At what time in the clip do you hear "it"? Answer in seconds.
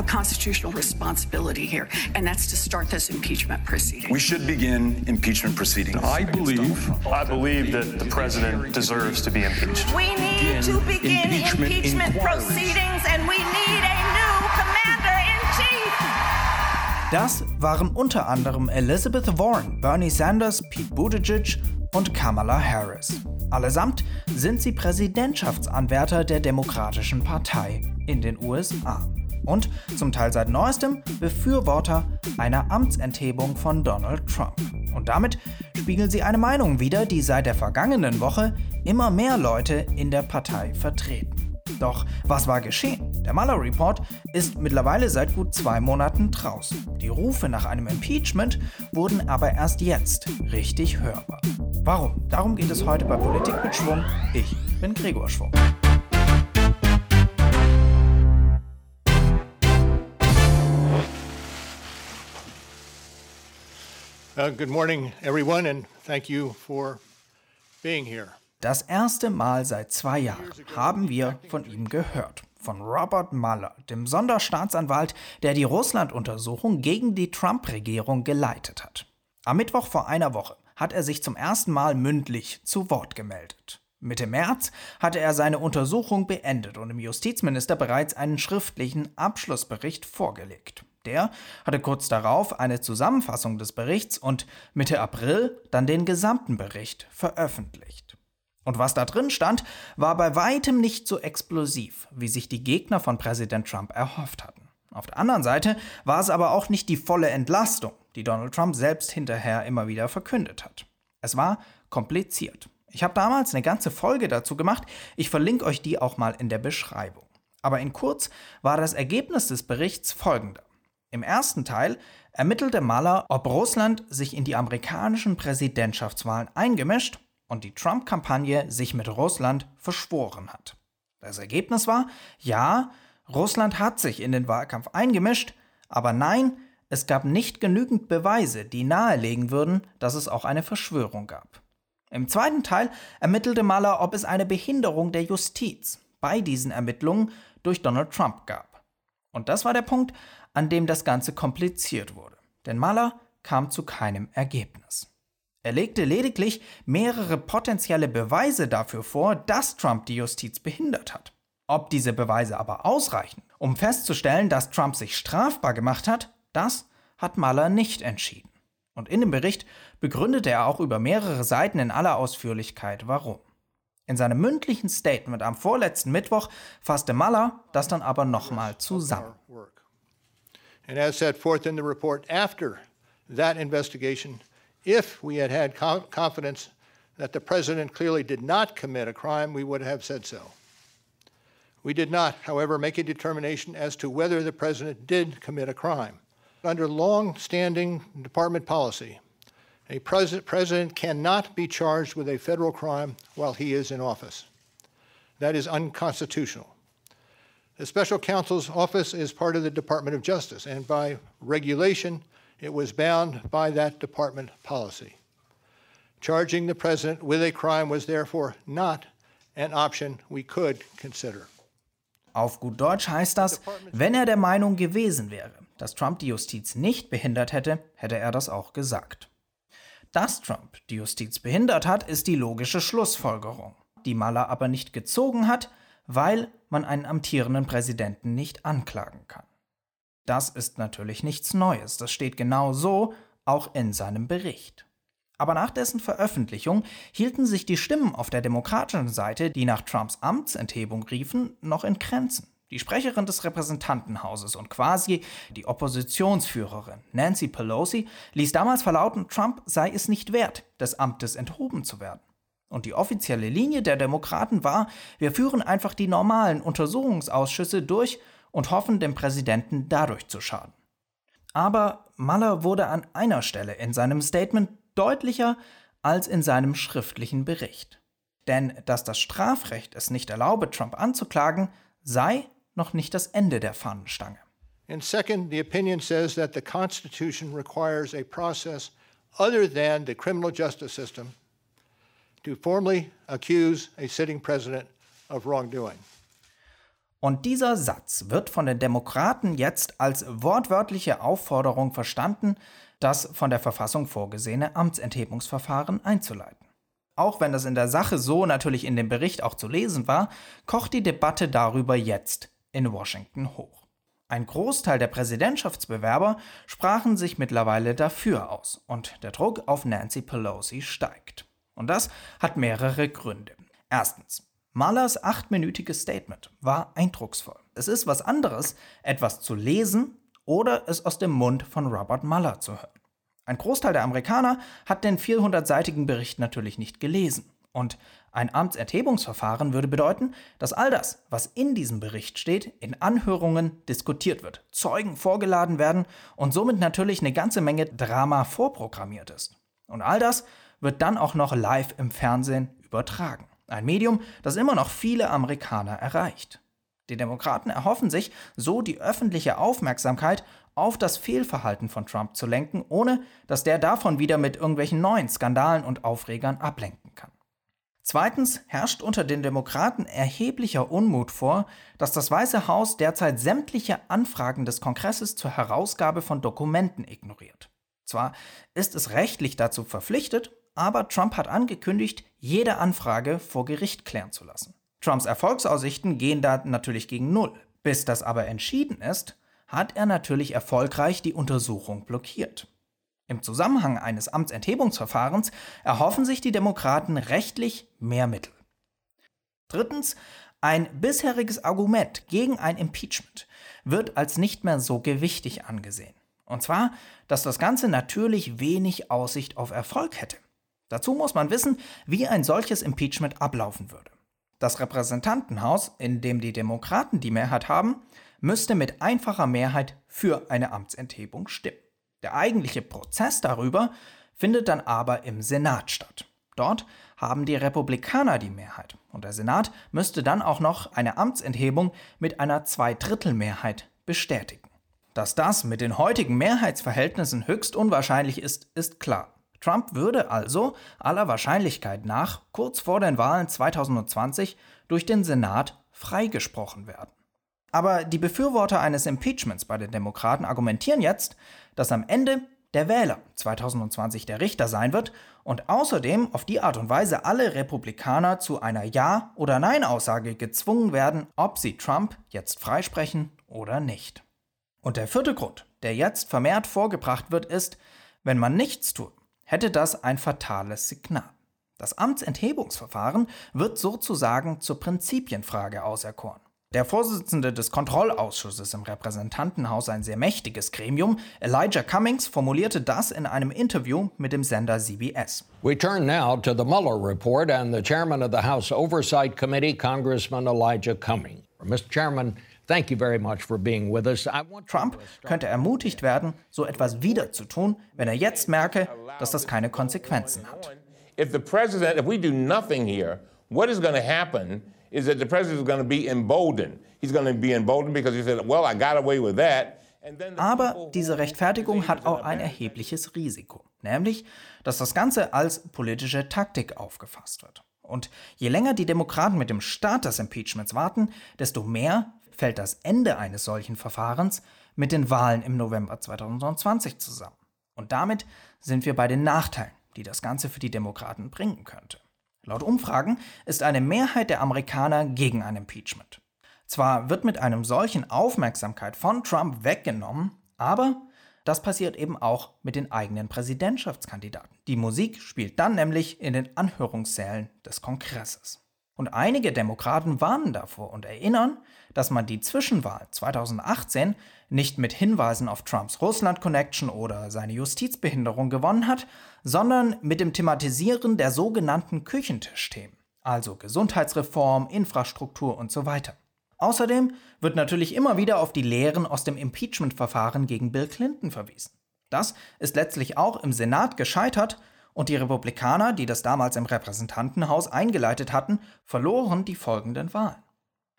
212.60-212.74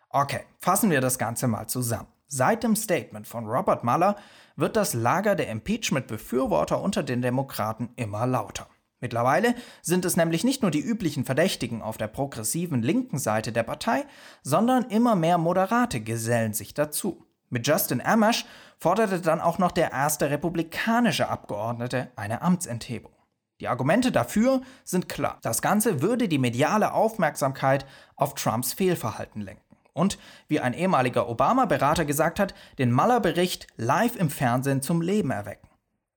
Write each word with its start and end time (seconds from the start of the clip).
Okay, 0.08 0.40
fassen 0.58 0.90
wir 0.90 1.00
das 1.00 1.18
Ganze 1.18 1.46
mal 1.46 1.68
zusammen. 1.68 2.08
Seit 2.26 2.64
dem 2.64 2.74
Statement 2.74 3.28
von 3.28 3.46
Robert 3.46 3.84
Mueller 3.84 4.16
wird 4.56 4.76
das 4.76 4.94
Lager 4.94 5.36
der 5.36 5.48
Impeachment-Befürworter 5.48 6.80
unter 6.80 7.02
den 7.02 7.22
Demokraten 7.22 7.90
immer 7.96 8.26
lauter. 8.26 8.66
Mittlerweile 9.02 9.56
sind 9.82 10.04
es 10.04 10.16
nämlich 10.16 10.44
nicht 10.44 10.62
nur 10.62 10.70
die 10.70 10.80
üblichen 10.80 11.24
Verdächtigen 11.24 11.82
auf 11.82 11.98
der 11.98 12.06
progressiven 12.06 12.82
linken 12.82 13.18
Seite 13.18 13.50
der 13.50 13.64
Partei, 13.64 14.04
sondern 14.44 14.84
immer 14.84 15.16
mehr 15.16 15.38
Moderate 15.38 16.00
gesellen 16.00 16.54
sich 16.54 16.72
dazu. 16.72 17.26
Mit 17.50 17.66
Justin 17.66 18.00
Amash 18.00 18.46
forderte 18.78 19.20
dann 19.20 19.40
auch 19.40 19.58
noch 19.58 19.72
der 19.72 19.90
erste 19.90 20.30
republikanische 20.30 21.28
Abgeordnete 21.28 22.12
eine 22.14 22.42
Amtsenthebung. 22.42 23.12
Die 23.60 23.66
Argumente 23.66 24.12
dafür 24.12 24.62
sind 24.84 25.08
klar. 25.08 25.38
Das 25.42 25.62
Ganze 25.62 26.00
würde 26.00 26.28
die 26.28 26.38
mediale 26.38 26.92
Aufmerksamkeit 26.92 27.84
auf 28.14 28.34
Trumps 28.34 28.72
Fehlverhalten 28.72 29.42
lenken. 29.42 29.76
Und, 29.92 30.16
wie 30.46 30.60
ein 30.60 30.74
ehemaliger 30.74 31.28
Obama-Berater 31.28 32.04
gesagt 32.04 32.38
hat, 32.38 32.54
den 32.78 32.92
Mueller-Bericht 32.92 33.66
live 33.76 34.14
im 34.14 34.30
Fernsehen 34.30 34.80
zum 34.80 35.02
Leben 35.02 35.32
erwecken. 35.32 35.68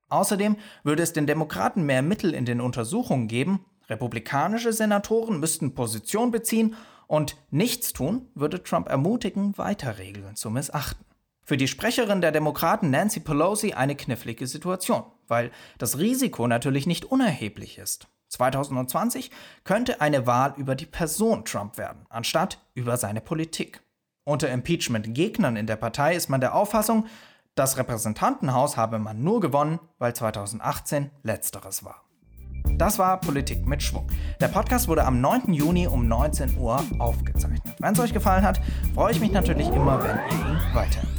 Außerdem 0.09 0.57
würde 0.83 1.03
es 1.03 1.13
den 1.13 1.27
Demokraten 1.27 1.83
mehr 1.85 2.01
Mittel 2.01 2.33
in 2.33 2.45
den 2.45 2.61
Untersuchungen 2.61 3.27
geben, 3.27 3.65
republikanische 3.89 4.73
Senatoren 4.73 5.39
müssten 5.39 5.75
Position 5.75 6.31
beziehen 6.31 6.75
und 7.07 7.37
nichts 7.51 7.93
tun 7.93 8.29
würde 8.35 8.63
Trump 8.63 8.89
ermutigen, 8.89 9.57
weiter 9.57 9.97
Regeln 9.97 10.35
zu 10.35 10.49
missachten. 10.49 11.05
Für 11.43 11.57
die 11.57 11.67
Sprecherin 11.67 12.21
der 12.21 12.31
Demokraten 12.31 12.89
Nancy 12.89 13.19
Pelosi 13.19 13.73
eine 13.73 13.95
knifflige 13.95 14.47
Situation, 14.47 15.03
weil 15.27 15.51
das 15.77 15.99
Risiko 15.99 16.47
natürlich 16.47 16.87
nicht 16.87 17.05
unerheblich 17.05 17.77
ist. 17.77 18.07
2020 18.29 19.29
könnte 19.63 20.01
eine 20.01 20.25
Wahl 20.25 20.55
über 20.57 20.73
die 20.73 20.87
Person 20.87 21.45
Trump 21.45 21.77
werden, 21.77 22.07
anstatt 22.09 22.59
über 22.73 22.97
seine 22.97 23.21
Politik. 23.21 23.81
Unter 24.23 24.49
Impeachment-Gegnern 24.49 25.55
in 25.55 25.67
der 25.67 25.75
Partei 25.75 26.15
ist 26.15 26.29
man 26.29 26.41
der 26.41 26.55
Auffassung, 26.55 27.05
das 27.55 27.77
Repräsentantenhaus 27.77 28.75
habe 28.75 28.99
man 28.99 29.23
nur 29.23 29.39
gewonnen, 29.39 29.79
weil 29.97 30.13
2018 30.13 31.09
letzteres 31.23 31.85
war. 31.85 32.03
Das 32.77 32.99
war 32.99 33.21
Politik 33.21 33.65
mit 33.65 33.81
Schwung. 33.81 34.07
Der 34.41 34.49
Podcast 34.49 34.89
wurde 34.89 35.05
am 35.05 35.21
9. 35.21 35.53
Juni 35.53 35.87
um 35.87 36.07
19 36.07 36.57
Uhr 36.57 36.83
aufgezeichnet. 36.99 37.75
Wenn 37.79 37.93
es 37.93 37.99
euch 37.99 38.13
gefallen 38.13 38.43
hat, 38.43 38.59
freue 38.93 39.13
ich 39.13 39.21
mich 39.21 39.31
natürlich 39.31 39.69
immer, 39.69 40.03
wenn 40.03 40.17
ihr 40.17 40.45
ihn 40.45 40.59
weiterempfehlt. 40.73 41.14